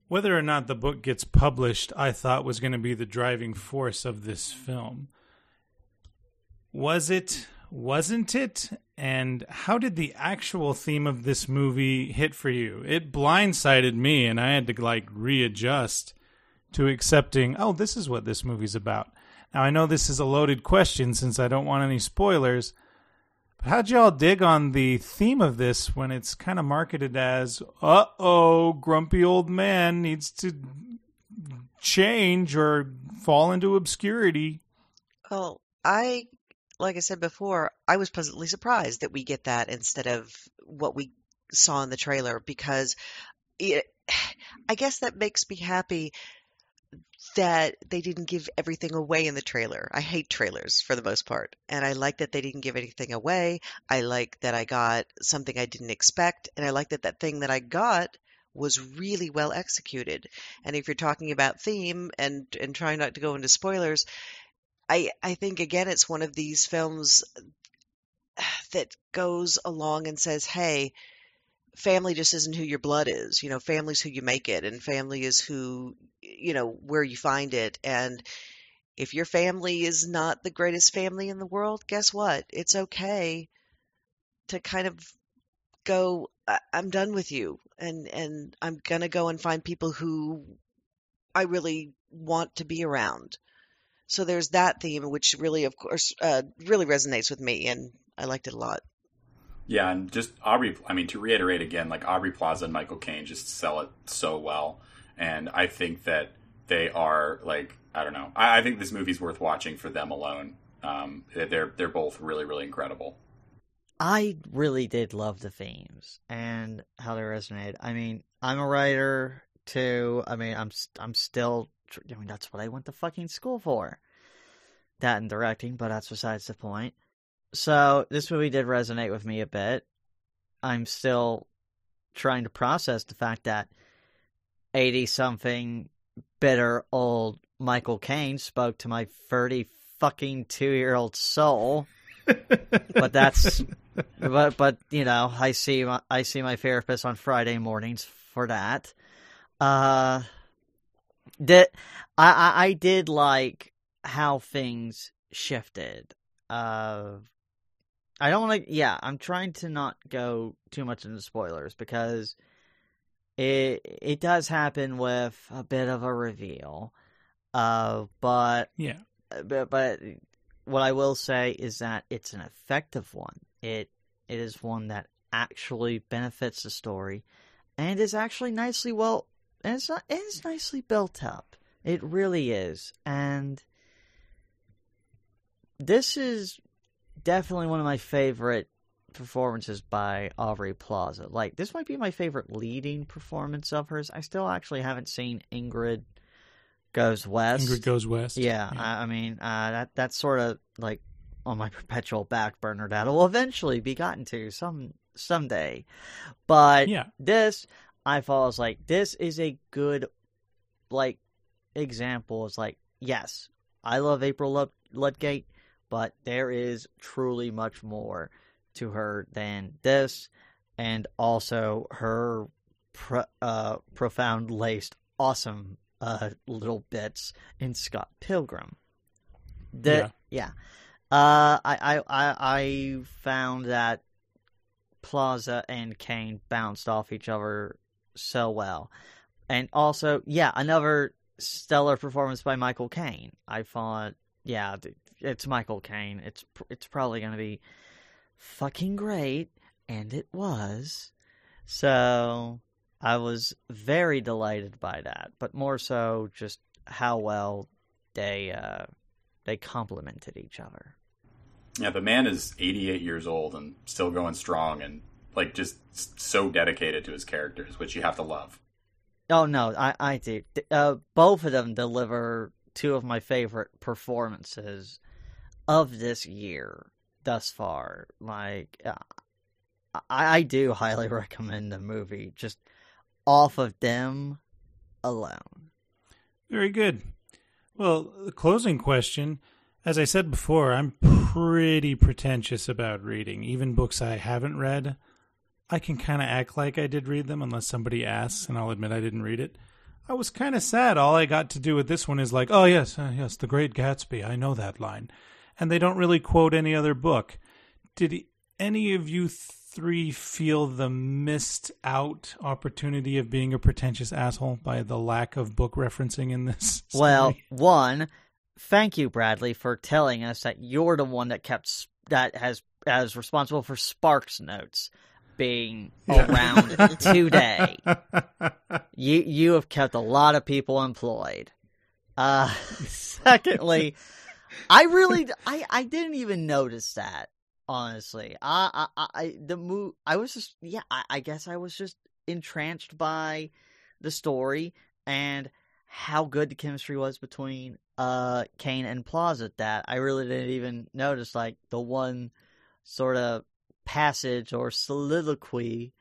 Whether 0.09 0.37
or 0.37 0.41
not 0.41 0.67
the 0.67 0.75
book 0.75 1.01
gets 1.01 1.23
published, 1.23 1.93
I 1.95 2.11
thought 2.11 2.43
was 2.43 2.59
going 2.59 2.73
to 2.73 2.77
be 2.77 2.93
the 2.93 3.05
driving 3.05 3.53
force 3.53 4.03
of 4.03 4.25
this 4.25 4.51
film. 4.51 5.07
Was 6.73 7.09
it? 7.09 7.47
Wasn't 7.71 8.35
it? 8.35 8.69
And 8.97 9.45
how 9.47 9.77
did 9.77 9.95
the 9.95 10.13
actual 10.15 10.73
theme 10.73 11.07
of 11.07 11.23
this 11.23 11.47
movie 11.47 12.11
hit 12.11 12.35
for 12.35 12.49
you? 12.49 12.83
It 12.85 13.11
blindsided 13.11 13.95
me, 13.95 14.27
and 14.27 14.39
I 14.39 14.51
had 14.51 14.67
to 14.67 14.81
like 14.81 15.07
readjust 15.11 16.13
to 16.73 16.87
accepting, 16.87 17.55
oh, 17.57 17.71
this 17.71 17.95
is 17.95 18.09
what 18.09 18.25
this 18.25 18.43
movie's 18.43 18.75
about. 18.75 19.07
Now, 19.53 19.63
I 19.63 19.69
know 19.69 19.85
this 19.85 20.09
is 20.09 20.19
a 20.19 20.25
loaded 20.25 20.63
question 20.63 21.13
since 21.13 21.39
I 21.39 21.47
don't 21.47 21.65
want 21.65 21.83
any 21.83 21.99
spoilers, 21.99 22.73
but 23.57 23.69
how'd 23.69 23.89
y'all 23.89 24.11
dig 24.11 24.41
on 24.41 24.73
the 24.73 24.97
theme 24.97 25.41
of 25.41 25.57
this 25.57 25.95
when 25.95 26.11
it's 26.11 26.35
kind 26.35 26.59
of 26.59 26.65
marketed 26.65 27.15
as, 27.15 27.63
uh 27.81 28.05
oh, 28.19 28.73
grumpy 28.73 29.23
old 29.23 29.49
man 29.49 30.01
needs 30.01 30.29
to 30.31 30.53
change 31.79 32.55
or 32.55 32.93
fall 33.21 33.51
into 33.51 33.75
obscurity? 33.75 34.61
Well, 35.29 35.59
I, 35.83 36.27
like 36.81 36.97
I 36.97 36.99
said 36.99 37.19
before, 37.19 37.71
I 37.87 37.97
was 37.97 38.09
pleasantly 38.09 38.47
surprised 38.47 39.01
that 39.01 39.11
we 39.11 39.23
get 39.23 39.45
that 39.45 39.69
instead 39.69 40.07
of 40.07 40.33
what 40.65 40.95
we 40.95 41.11
saw 41.53 41.83
in 41.83 41.89
the 41.89 41.97
trailer 41.97 42.39
because 42.39 42.95
it, 43.59 43.85
I 44.69 44.75
guess 44.75 44.99
that 44.99 45.15
makes 45.15 45.49
me 45.49 45.55
happy 45.57 46.13
that 47.35 47.75
they 47.87 48.01
didn't 48.01 48.25
give 48.25 48.49
everything 48.57 48.93
away 48.93 49.27
in 49.27 49.35
the 49.35 49.41
trailer. 49.41 49.87
I 49.93 50.01
hate 50.01 50.29
trailers 50.29 50.81
for 50.81 50.95
the 50.95 51.03
most 51.03 51.25
part. 51.25 51.55
And 51.69 51.85
I 51.85 51.93
like 51.93 52.17
that 52.17 52.31
they 52.31 52.41
didn't 52.41 52.61
give 52.61 52.75
anything 52.75 53.13
away. 53.13 53.61
I 53.89 54.01
like 54.01 54.39
that 54.41 54.55
I 54.55 54.65
got 54.65 55.05
something 55.21 55.57
I 55.57 55.67
didn't 55.67 55.91
expect. 55.91 56.49
And 56.57 56.65
I 56.65 56.71
like 56.71 56.89
that 56.89 57.03
that 57.03 57.19
thing 57.19 57.41
that 57.41 57.51
I 57.51 57.59
got 57.59 58.17
was 58.53 58.81
really 58.81 59.29
well 59.29 59.53
executed. 59.53 60.27
And 60.65 60.75
if 60.75 60.87
you're 60.87 60.95
talking 60.95 61.31
about 61.31 61.61
theme 61.61 62.11
and, 62.17 62.47
and 62.59 62.75
trying 62.75 62.99
not 62.99 63.13
to 63.13 63.21
go 63.21 63.35
into 63.35 63.47
spoilers, 63.47 64.05
I, 64.91 65.11
I 65.23 65.35
think 65.35 65.61
again, 65.61 65.87
it's 65.87 66.09
one 66.09 66.21
of 66.21 66.35
these 66.35 66.65
films 66.65 67.23
that 68.73 68.93
goes 69.13 69.57
along 69.63 70.07
and 70.07 70.19
says, 70.19 70.45
hey, 70.45 70.91
family 71.77 72.13
just 72.13 72.33
isn't 72.33 72.55
who 72.55 72.63
your 72.63 72.79
blood 72.79 73.07
is. 73.09 73.41
You 73.41 73.49
know, 73.49 73.61
family's 73.61 74.01
who 74.01 74.09
you 74.09 74.21
make 74.21 74.49
it, 74.49 74.65
and 74.65 74.83
family 74.83 75.23
is 75.23 75.39
who, 75.39 75.95
you 76.21 76.53
know, 76.53 76.71
where 76.71 77.03
you 77.03 77.15
find 77.15 77.53
it. 77.53 77.79
And 77.85 78.21
if 78.97 79.13
your 79.13 79.23
family 79.23 79.83
is 79.83 80.09
not 80.09 80.43
the 80.43 80.49
greatest 80.49 80.93
family 80.93 81.29
in 81.29 81.39
the 81.39 81.45
world, 81.45 81.87
guess 81.87 82.13
what? 82.13 82.43
It's 82.49 82.75
okay 82.75 83.47
to 84.49 84.59
kind 84.59 84.87
of 84.87 84.99
go, 85.85 86.29
I'm 86.73 86.89
done 86.89 87.13
with 87.13 87.31
you, 87.31 87.59
and 87.77 88.09
and 88.09 88.57
I'm 88.61 88.81
gonna 88.83 89.07
go 89.07 89.29
and 89.29 89.39
find 89.39 89.63
people 89.63 89.93
who 89.93 90.43
I 91.33 91.43
really 91.43 91.93
want 92.09 92.55
to 92.57 92.65
be 92.65 92.83
around. 92.83 93.37
So 94.11 94.25
there's 94.25 94.49
that 94.49 94.81
theme, 94.81 95.09
which 95.09 95.37
really, 95.39 95.63
of 95.63 95.77
course, 95.77 96.13
uh, 96.21 96.41
really 96.65 96.85
resonates 96.85 97.29
with 97.29 97.39
me, 97.39 97.67
and 97.67 97.93
I 98.17 98.25
liked 98.25 98.45
it 98.47 98.53
a 98.53 98.57
lot. 98.57 98.81
Yeah, 99.67 99.89
and 99.89 100.11
just 100.11 100.33
Aubrey. 100.43 100.75
I 100.85 100.91
mean, 100.91 101.07
to 101.07 101.19
reiterate 101.21 101.61
again, 101.61 101.87
like 101.87 102.05
Aubrey 102.05 102.33
Plaza 102.33 102.65
and 102.65 102.73
Michael 102.73 102.97
Caine 102.97 103.25
just 103.25 103.47
sell 103.47 103.79
it 103.79 103.89
so 104.07 104.37
well, 104.37 104.81
and 105.17 105.47
I 105.47 105.67
think 105.67 106.03
that 106.03 106.33
they 106.67 106.89
are 106.89 107.39
like 107.43 107.73
I 107.95 108.03
don't 108.03 108.11
know. 108.11 108.33
I, 108.35 108.57
I 108.57 108.63
think 108.63 108.79
this 108.79 108.91
movie's 108.91 109.21
worth 109.21 109.39
watching 109.39 109.77
for 109.77 109.89
them 109.89 110.11
alone. 110.11 110.55
Um, 110.83 111.23
they're 111.33 111.71
they're 111.77 111.87
both 111.87 112.19
really 112.19 112.43
really 112.43 112.65
incredible. 112.65 113.15
I 113.97 114.35
really 114.51 114.87
did 114.87 115.13
love 115.13 115.39
the 115.39 115.51
themes 115.51 116.19
and 116.27 116.83
how 116.99 117.15
they 117.15 117.21
resonated. 117.21 117.75
I 117.79 117.93
mean, 117.93 118.23
I'm 118.41 118.59
a 118.59 118.67
writer 118.67 119.41
too. 119.65 120.21
I 120.27 120.35
mean, 120.35 120.57
I'm 120.57 120.71
I'm 120.99 121.13
still. 121.13 121.69
I 122.09 122.15
mean, 122.15 122.27
that's 122.27 122.51
what 122.51 122.61
I 122.61 122.67
went 122.67 122.85
to 122.85 122.91
fucking 122.91 123.27
school 123.27 123.59
for. 123.59 123.99
That 124.99 125.17
and 125.17 125.29
directing, 125.29 125.75
but 125.75 125.89
that's 125.89 126.09
besides 126.09 126.45
the 126.45 126.53
point. 126.53 126.93
So 127.53 128.05
this 128.09 128.31
movie 128.31 128.49
did 128.49 128.65
resonate 128.65 129.11
with 129.11 129.25
me 129.25 129.41
a 129.41 129.47
bit. 129.47 129.85
I'm 130.63 130.85
still 130.85 131.47
trying 132.13 132.43
to 132.43 132.49
process 132.49 133.03
the 133.03 133.15
fact 133.15 133.45
that 133.45 133.67
eighty 134.73 135.05
something 135.05 135.89
bitter 136.39 136.85
old 136.91 137.39
Michael 137.59 137.97
Caine 137.97 138.37
spoke 138.37 138.77
to 138.79 138.87
my 138.87 139.05
thirty 139.29 139.67
fucking 139.99 140.45
two 140.45 140.69
year 140.69 140.93
old 140.95 141.15
soul. 141.15 141.87
but 142.25 143.11
that's 143.11 143.63
but 144.19 144.55
but 144.55 144.77
you 144.89 145.03
know 145.03 145.31
I 145.37 145.51
see 145.51 145.83
my, 145.83 146.01
I 146.09 146.21
see 146.21 146.41
my 146.41 146.55
therapist 146.55 147.05
on 147.05 147.15
Friday 147.15 147.57
mornings 147.57 148.03
for 148.33 148.47
that. 148.47 148.93
Uh, 149.59 150.21
that 151.39 151.69
I, 152.17 152.31
I 152.31 152.65
I 152.65 152.73
did 152.73 153.09
like 153.09 153.73
how 154.03 154.39
things 154.39 155.11
shifted. 155.31 156.13
Uh, 156.49 157.17
I 158.19 158.29
don't 158.29 158.47
want 158.47 158.65
to. 158.65 158.73
Yeah, 158.73 158.97
I'm 159.01 159.17
trying 159.17 159.53
to 159.53 159.69
not 159.69 159.97
go 160.07 160.55
too 160.69 160.85
much 160.85 161.05
into 161.05 161.21
spoilers 161.21 161.75
because 161.75 162.35
it 163.37 163.81
it 164.01 164.19
does 164.19 164.47
happen 164.47 164.97
with 164.97 165.39
a 165.49 165.63
bit 165.63 165.87
of 165.87 166.03
a 166.03 166.13
reveal. 166.13 166.93
Uh, 167.53 168.05
but 168.19 168.71
yeah, 168.77 168.99
but 169.45 169.69
but 169.69 169.99
what 170.65 170.83
I 170.83 170.91
will 170.91 171.15
say 171.15 171.51
is 171.51 171.79
that 171.79 172.05
it's 172.09 172.33
an 172.33 172.41
effective 172.41 173.13
one. 173.13 173.39
It 173.61 173.89
it 174.27 174.39
is 174.39 174.61
one 174.61 174.87
that 174.87 175.07
actually 175.33 175.99
benefits 175.99 176.63
the 176.63 176.69
story, 176.69 177.23
and 177.77 177.99
is 177.99 178.13
actually 178.13 178.51
nicely 178.51 178.91
well. 178.91 179.27
And 179.63 179.75
it's 179.75 179.89
it 179.89 180.01
is 180.09 180.43
nicely 180.43 180.81
built 180.81 181.23
up. 181.23 181.55
It 181.83 182.03
really 182.03 182.51
is, 182.51 182.93
and 183.05 183.61
this 185.79 186.17
is 186.17 186.59
definitely 187.23 187.67
one 187.67 187.79
of 187.79 187.85
my 187.85 187.97
favorite 187.97 188.69
performances 189.13 189.81
by 189.81 190.31
Aubrey 190.37 190.73
Plaza. 190.73 191.27
Like 191.29 191.55
this 191.55 191.73
might 191.73 191.85
be 191.85 191.97
my 191.97 192.11
favorite 192.11 192.55
leading 192.55 193.05
performance 193.05 193.73
of 193.73 193.89
hers. 193.89 194.11
I 194.13 194.21
still 194.21 194.47
actually 194.47 194.81
haven't 194.81 195.09
seen 195.09 195.41
Ingrid 195.51 196.03
Goes 196.93 197.25
West. 197.27 197.67
Ingrid 197.67 197.83
Goes 197.83 198.07
West. 198.07 198.37
Yeah, 198.37 198.69
yeah. 198.73 198.81
I, 198.81 199.03
I, 199.03 199.05
mean 199.05 199.33
uh, 199.33 199.71
that 199.71 199.89
that's 199.95 200.17
sort 200.17 200.39
of 200.39 200.59
like 200.77 201.01
on 201.45 201.57
my 201.57 201.69
perpetual 201.69 202.23
back 202.23 202.59
burner 202.61 202.87
that 202.89 203.07
will 203.07 203.25
eventually 203.25 203.79
be 203.79 203.95
gotten 203.95 204.25
to 204.25 204.51
some 204.51 204.93
someday. 205.15 205.85
But 206.47 206.87
yeah. 206.87 207.05
this 207.19 207.65
I 208.05 208.21
feel 208.21 208.47
is 208.47 208.59
like 208.59 208.87
this 208.87 209.13
is 209.15 209.39
a 209.39 209.57
good 209.71 210.07
like 210.89 211.19
example. 211.75 212.45
Is 212.45 212.57
like 212.57 212.77
yes, 212.99 213.49
I 213.83 213.99
love 213.99 214.23
April 214.23 214.71
Ludgate, 214.93 215.47
but 215.89 216.13
there 216.23 216.51
is 216.51 216.87
truly 216.99 217.51
much 217.51 217.83
more 217.83 218.29
to 218.75 218.91
her 218.91 219.27
than 219.31 219.73
this, 219.81 220.29
and 220.77 221.07
also 221.17 221.87
her 221.91 222.47
pro, 222.93 223.23
uh, 223.41 223.77
profound 223.93 224.49
laced 224.49 224.95
awesome 225.19 225.77
uh, 225.99 226.31
little 226.47 226.85
bits 226.89 227.33
in 227.59 227.75
Scott 227.75 228.09
Pilgrim. 228.19 228.75
The, 229.73 230.11
yeah. 230.29 230.49
yeah. 231.11 231.15
Uh, 231.15 231.59
I, 231.63 231.97
I, 231.97 232.03
I 232.07 233.03
found 233.21 233.65
that 233.65 234.01
Plaza 235.01 235.63
and 235.67 235.97
Caine 235.97 236.39
bounced 236.49 236.87
off 236.87 237.11
each 237.11 237.29
other 237.29 237.75
so 238.15 238.49
well. 238.49 238.91
And 239.49 239.69
also, 239.73 240.21
yeah, 240.25 240.51
another 240.55 241.13
stellar 241.39 241.97
performance 241.97 242.41
by 242.41 242.55
Michael 242.55 242.89
Caine. 242.89 243.33
I 243.47 243.63
thought, 243.63 244.13
yeah, 244.43 244.77
it's 245.19 245.47
Michael 245.47 245.81
Caine. 245.81 246.21
It's 246.25 246.45
it's 246.69 246.87
probably 246.87 247.19
going 247.19 247.33
to 247.33 247.37
be 247.37 247.59
fucking 248.37 248.95
great, 248.95 249.49
and 249.87 250.13
it 250.13 250.27
was. 250.33 251.11
So 251.65 252.61
I 253.01 253.17
was 253.17 253.53
very 253.69 254.21
delighted 254.21 254.79
by 254.79 255.01
that, 255.03 255.31
but 255.39 255.53
more 255.53 255.77
so 255.77 256.29
just 256.33 256.59
how 256.85 257.17
well 257.17 257.67
they 258.13 258.51
uh, 258.51 258.85
they 259.45 259.57
complemented 259.57 260.37
each 260.37 260.59
other. 260.59 260.95
Yeah, 261.79 261.89
the 261.89 262.01
man 262.01 262.27
is 262.27 262.53
88 262.59 263.01
years 263.01 263.25
old 263.25 263.55
and 263.55 263.75
still 263.85 264.11
going 264.11 264.33
strong 264.33 264.81
and 264.81 265.01
like 265.35 265.53
just 265.53 265.77
so 266.19 266.49
dedicated 266.49 267.05
to 267.05 267.11
his 267.11 267.25
characters, 267.25 267.79
which 267.79 267.95
you 267.95 268.01
have 268.01 268.15
to 268.17 268.23
love. 268.23 268.59
Oh 269.29 269.45
no, 269.45 269.73
I 269.77 269.95
I 269.99 270.17
do. 270.17 270.43
Uh, 270.69 270.95
both 271.15 271.43
of 271.43 271.51
them 271.51 271.73
deliver 271.73 272.51
two 272.73 272.95
of 272.95 273.03
my 273.03 273.19
favorite 273.19 273.69
performances 273.79 274.99
of 275.67 275.99
this 275.99 276.25
year 276.25 276.91
thus 277.23 277.49
far. 277.51 278.07
Like, 278.19 278.81
uh, 278.83 278.93
I, 280.09 280.37
I 280.37 280.41
do 280.43 280.73
highly 280.73 281.07
recommend 281.09 281.71
the 281.71 281.79
movie. 281.79 282.33
Just 282.35 282.59
off 283.25 283.57
of 283.57 283.79
them 283.79 284.39
alone. 285.03 285.71
Very 286.49 286.69
good. 286.69 287.01
Well, 287.75 288.11
the 288.25 288.31
closing 288.31 288.77
question 288.77 289.39
as 289.85 289.97
I 289.97 290.03
said 290.03 290.29
before, 290.29 290.73
I'm 290.73 290.93
pretty 291.01 291.95
pretentious 291.95 292.69
about 292.69 293.03
reading. 293.03 293.43
Even 293.43 293.73
books 293.73 294.01
I 294.01 294.17
haven't 294.17 294.59
read, 294.59 294.95
I 295.71 295.79
can 295.79 295.97
kind 295.97 296.21
of 296.21 296.27
act 296.27 296.57
like 296.57 296.77
I 296.77 296.87
did 296.87 297.07
read 297.07 297.27
them 297.27 297.41
unless 297.41 297.65
somebody 297.65 298.05
asks, 298.05 298.49
and 298.49 298.57
I'll 298.57 298.71
admit 298.71 298.91
I 298.91 298.99
didn't 298.99 299.23
read 299.23 299.39
it. 299.39 299.55
I 300.09 300.13
was 300.13 300.29
kind 300.29 300.53
of 300.53 300.61
sad. 300.61 300.97
All 300.97 301.15
I 301.15 301.25
got 301.25 301.49
to 301.51 301.59
do 301.59 301.75
with 301.75 301.87
this 301.87 302.07
one 302.07 302.19
is 302.19 302.33
like, 302.33 302.49
oh, 302.51 302.65
yes, 302.65 302.99
uh, 302.99 303.13
yes, 303.15 303.37
The 303.37 303.47
Great 303.47 303.73
Gatsby. 303.73 304.27
I 304.27 304.35
know 304.35 304.53
that 304.53 304.81
line. 304.81 305.09
And 305.57 305.71
they 305.71 305.79
don't 305.79 305.97
really 305.97 306.19
quote 306.19 306.53
any 306.53 306.75
other 306.75 306.93
book. 306.93 307.39
Did 307.95 308.25
any 308.59 308.93
of 308.93 309.07
you 309.07 309.29
three 309.29 310.11
feel 310.11 310.67
the 310.67 310.89
missed 310.89 311.71
out 311.85 312.35
opportunity 312.41 313.17
of 313.17 313.29
being 313.29 313.53
a 313.53 313.59
pretentious 313.59 314.11
asshole 314.11 314.59
by 314.61 314.83
the 314.83 314.99
lack 314.99 315.37
of 315.37 315.55
book 315.55 315.75
referencing 315.75 316.31
in 316.31 316.43
this? 316.43 316.83
Story? 316.89 317.01
Well, 317.01 317.33
one, 317.47 318.09
thank 318.59 318.97
you, 318.97 319.09
Bradley, 319.09 319.53
for 319.53 319.77
telling 319.77 320.25
us 320.25 320.41
that 320.41 320.57
you're 320.59 320.97
the 320.97 321.05
one 321.05 321.29
that 321.29 321.43
kept 321.43 321.87
that 322.09 322.35
has 322.35 322.61
as 322.85 323.15
responsible 323.15 323.63
for 323.63 323.77
Sparks 323.77 324.41
notes 324.41 324.89
being 325.41 325.91
around 326.07 326.69
today. 326.99 327.75
You 328.95 329.23
you 329.25 329.53
have 329.53 329.69
kept 329.69 329.95
a 329.95 329.99
lot 329.99 330.35
of 330.35 330.45
people 330.45 330.83
employed. 330.83 331.51
Uh, 332.15 332.53
secondly, 332.85 333.95
I 334.69 334.83
really 334.83 335.27
I 335.47 335.65
I 335.67 335.83
didn't 335.83 336.13
even 336.13 336.45
notice 336.45 336.93
that 336.93 337.29
honestly. 337.67 338.35
I 338.39 338.87
I, 338.95 339.07
I 339.15 339.35
the 339.43 339.57
move 339.57 339.95
I 340.05 340.17
was 340.17 340.31
just 340.35 340.53
yeah 340.61 340.81
I, 340.91 341.01
I 341.09 341.19
guess 341.21 341.47
I 341.47 341.57
was 341.57 341.75
just 341.75 341.97
entranced 342.27 342.95
by 342.95 343.49
the 343.99 344.11
story 344.11 344.75
and 345.07 345.49
how 345.87 346.23
good 346.25 346.49
the 346.49 346.55
chemistry 346.55 346.97
was 346.97 347.17
between 347.17 347.79
uh 347.97 348.43
Caine 348.59 348.85
and 348.85 349.03
Plaza 349.03 349.51
that 349.57 349.85
I 349.87 349.95
really 349.95 350.27
didn't 350.27 350.51
even 350.51 350.87
notice 350.93 351.33
like 351.33 351.57
the 351.71 351.79
one 351.79 352.29
sort 352.83 353.17
of 353.17 353.43
passage 353.85 354.53
or 354.53 354.71
soliloquy 354.71 355.93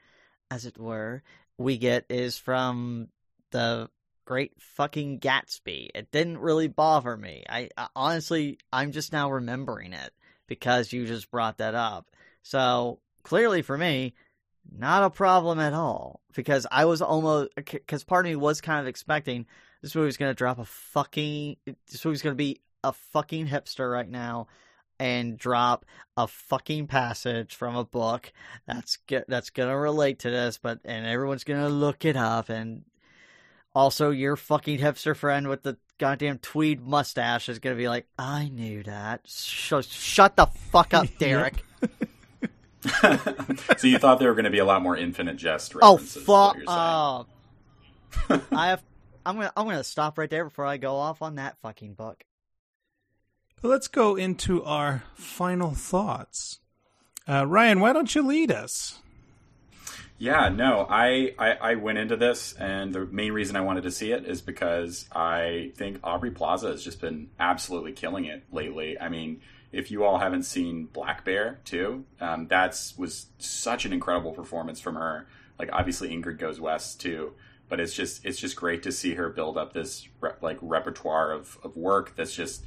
as 0.50 0.66
it 0.66 0.78
were 0.78 1.22
we 1.60 1.76
get 1.76 2.06
is 2.08 2.38
from 2.38 3.08
the 3.50 3.88
great 4.24 4.52
fucking 4.58 5.20
Gatsby. 5.20 5.90
It 5.94 6.10
didn't 6.10 6.38
really 6.38 6.68
bother 6.68 7.16
me. 7.16 7.44
I, 7.48 7.68
I 7.76 7.88
honestly 7.94 8.58
I'm 8.72 8.92
just 8.92 9.12
now 9.12 9.30
remembering 9.30 9.92
it 9.92 10.10
because 10.46 10.92
you 10.92 11.06
just 11.06 11.30
brought 11.30 11.58
that 11.58 11.74
up. 11.74 12.08
So 12.42 13.00
clearly 13.22 13.60
for 13.60 13.76
me, 13.76 14.14
not 14.72 15.04
a 15.04 15.10
problem 15.10 15.60
at 15.60 15.74
all 15.74 16.20
because 16.34 16.66
I 16.70 16.86
was 16.86 17.02
almost 17.02 17.50
because 17.56 18.04
part 18.04 18.24
of 18.24 18.30
me 18.30 18.36
was 18.36 18.62
kind 18.62 18.80
of 18.80 18.86
expecting 18.86 19.46
this 19.82 19.94
movie's 19.94 20.16
gonna 20.16 20.34
drop 20.34 20.58
a 20.58 20.64
fucking. 20.64 21.56
This 21.90 22.04
movie's 22.04 22.22
gonna 22.22 22.34
be 22.36 22.62
a 22.82 22.92
fucking 22.92 23.48
hipster 23.48 23.92
right 23.92 24.08
now, 24.08 24.46
and 25.00 25.36
drop 25.36 25.84
a 26.16 26.28
fucking 26.28 26.86
passage 26.86 27.54
from 27.56 27.74
a 27.74 27.84
book 27.84 28.32
that's 28.66 28.98
that's 29.26 29.50
gonna 29.50 29.76
relate 29.76 30.20
to 30.20 30.30
this, 30.30 30.58
but 30.62 30.78
and 30.84 31.06
everyone's 31.06 31.42
gonna 31.44 31.68
look 31.68 32.04
it 32.04 32.16
up, 32.16 32.48
and 32.50 32.84
also 33.74 34.10
your 34.10 34.36
fucking 34.36 34.78
hipster 34.78 35.16
friend 35.16 35.48
with 35.48 35.62
the 35.64 35.76
goddamn 35.98 36.38
tweed 36.38 36.80
mustache 36.86 37.48
is 37.48 37.58
gonna 37.58 37.76
be 37.76 37.88
like, 37.88 38.06
I 38.18 38.48
knew 38.48 38.82
that. 38.84 39.22
Sh- 39.26 39.72
shut 39.88 40.36
the 40.36 40.46
fuck 40.46 40.94
up, 40.94 41.06
Derek. 41.18 41.64
so 43.76 43.86
you 43.86 43.98
thought 43.98 44.18
there 44.18 44.28
were 44.28 44.34
going 44.34 44.44
to 44.46 44.50
be 44.50 44.58
a 44.58 44.64
lot 44.64 44.82
more 44.82 44.96
Infinite 44.96 45.36
Jest 45.36 45.74
Oh 45.82 45.92
references? 45.96 46.16
is 46.22 46.26
what 46.28 46.54
fuck 46.54 46.56
you're 46.56 46.66
saying. 46.66 48.40
up! 48.40 48.52
I 48.52 48.68
have. 48.68 48.82
I'm 49.26 49.36
gonna. 49.36 49.52
I'm 49.56 49.66
gonna 49.66 49.84
stop 49.84 50.16
right 50.18 50.30
there 50.30 50.44
before 50.44 50.64
I 50.64 50.78
go 50.78 50.96
off 50.96 51.20
on 51.22 51.34
that 51.36 51.58
fucking 51.60 51.92
book. 51.94 52.24
But 53.62 53.68
let's 53.68 53.88
go 53.88 54.16
into 54.16 54.64
our 54.64 55.04
final 55.14 55.72
thoughts. 55.72 56.60
Uh, 57.28 57.46
Ryan, 57.46 57.80
why 57.80 57.92
don't 57.92 58.14
you 58.14 58.22
lead 58.22 58.50
us? 58.50 59.00
Yeah, 60.16 60.50
no, 60.50 60.86
I, 60.88 61.34
I 61.38 61.52
I 61.52 61.74
went 61.76 61.96
into 61.96 62.14
this, 62.14 62.52
and 62.52 62.92
the 62.92 63.06
main 63.06 63.32
reason 63.32 63.56
I 63.56 63.62
wanted 63.62 63.84
to 63.84 63.90
see 63.90 64.12
it 64.12 64.26
is 64.26 64.42
because 64.42 65.06
I 65.10 65.72
think 65.76 65.98
Aubrey 66.04 66.30
Plaza 66.30 66.68
has 66.68 66.84
just 66.84 67.00
been 67.00 67.30
absolutely 67.38 67.92
killing 67.92 68.26
it 68.26 68.44
lately. 68.52 69.00
I 69.00 69.08
mean, 69.08 69.40
if 69.72 69.90
you 69.90 70.04
all 70.04 70.18
haven't 70.18 70.42
seen 70.42 70.86
Black 70.92 71.24
Bear 71.24 71.60
too, 71.64 72.04
um, 72.20 72.48
was 72.98 73.26
such 73.38 73.86
an 73.86 73.94
incredible 73.94 74.32
performance 74.32 74.78
from 74.78 74.96
her. 74.96 75.26
Like 75.58 75.70
obviously 75.72 76.10
Ingrid 76.10 76.38
Goes 76.38 76.60
West 76.60 77.00
too, 77.00 77.32
but 77.68 77.80
it's 77.80 77.94
just 77.94 78.24
it's 78.24 78.38
just 78.38 78.56
great 78.56 78.82
to 78.82 78.92
see 78.92 79.14
her 79.14 79.30
build 79.30 79.56
up 79.56 79.72
this 79.72 80.08
re- 80.20 80.32
like 80.42 80.58
repertoire 80.60 81.32
of 81.32 81.58
of 81.62 81.76
work 81.76 82.14
that's 82.16 82.34
just 82.34 82.62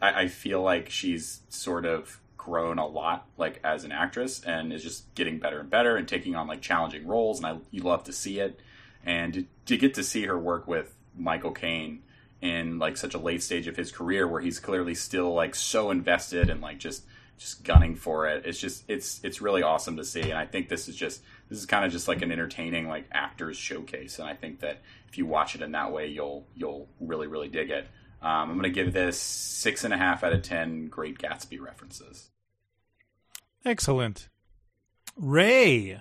I, 0.00 0.22
I 0.22 0.28
feel 0.28 0.62
like 0.62 0.90
she's 0.90 1.42
sort 1.48 1.84
of 1.84 2.20
grown 2.42 2.76
a 2.76 2.86
lot 2.86 3.24
like 3.36 3.60
as 3.62 3.84
an 3.84 3.92
actress 3.92 4.42
and 4.42 4.72
is 4.72 4.82
just 4.82 5.14
getting 5.14 5.38
better 5.38 5.60
and 5.60 5.70
better 5.70 5.96
and 5.96 6.08
taking 6.08 6.34
on 6.34 6.48
like 6.48 6.60
challenging 6.60 7.06
roles 7.06 7.38
and 7.38 7.46
I 7.46 7.56
you 7.70 7.82
love 7.82 8.02
to 8.04 8.12
see 8.12 8.40
it. 8.40 8.58
And 9.04 9.34
to, 9.34 9.44
to 9.66 9.76
get 9.76 9.94
to 9.94 10.04
see 10.04 10.26
her 10.26 10.38
work 10.38 10.66
with 10.66 10.94
Michael 11.16 11.52
Caine 11.52 12.02
in 12.40 12.78
like 12.80 12.96
such 12.96 13.14
a 13.14 13.18
late 13.18 13.42
stage 13.42 13.68
of 13.68 13.76
his 13.76 13.92
career 13.92 14.26
where 14.26 14.40
he's 14.40 14.58
clearly 14.58 14.94
still 14.94 15.32
like 15.32 15.54
so 15.54 15.90
invested 15.90 16.50
and 16.50 16.60
like 16.60 16.78
just 16.78 17.04
just 17.38 17.64
gunning 17.64 17.96
for 17.96 18.28
it 18.28 18.46
it's 18.46 18.60
just 18.60 18.84
it's 18.88 19.20
it's 19.22 19.40
really 19.40 19.62
awesome 19.62 19.96
to 19.96 20.04
see. 20.04 20.22
And 20.22 20.34
I 20.34 20.46
think 20.46 20.68
this 20.68 20.88
is 20.88 20.96
just 20.96 21.22
this 21.48 21.58
is 21.58 21.66
kind 21.66 21.84
of 21.84 21.92
just 21.92 22.08
like 22.08 22.22
an 22.22 22.32
entertaining 22.32 22.88
like 22.88 23.06
actors 23.12 23.56
showcase. 23.56 24.18
And 24.18 24.28
I 24.28 24.34
think 24.34 24.60
that 24.60 24.82
if 25.08 25.16
you 25.16 25.26
watch 25.26 25.54
it 25.54 25.62
in 25.62 25.70
that 25.72 25.92
way 25.92 26.08
you'll 26.08 26.44
you'll 26.56 26.88
really 26.98 27.28
really 27.28 27.48
dig 27.48 27.70
it 27.70 27.86
um, 28.22 28.50
I'm 28.50 28.58
going 28.58 28.62
to 28.62 28.70
give 28.70 28.92
this 28.92 29.18
six 29.18 29.84
and 29.84 29.92
a 29.92 29.98
half 29.98 30.22
out 30.22 30.32
of 30.32 30.42
ten 30.42 30.86
Great 30.86 31.18
Gatsby 31.18 31.60
references. 31.60 32.30
Excellent. 33.64 34.28
Ray. 35.16 36.00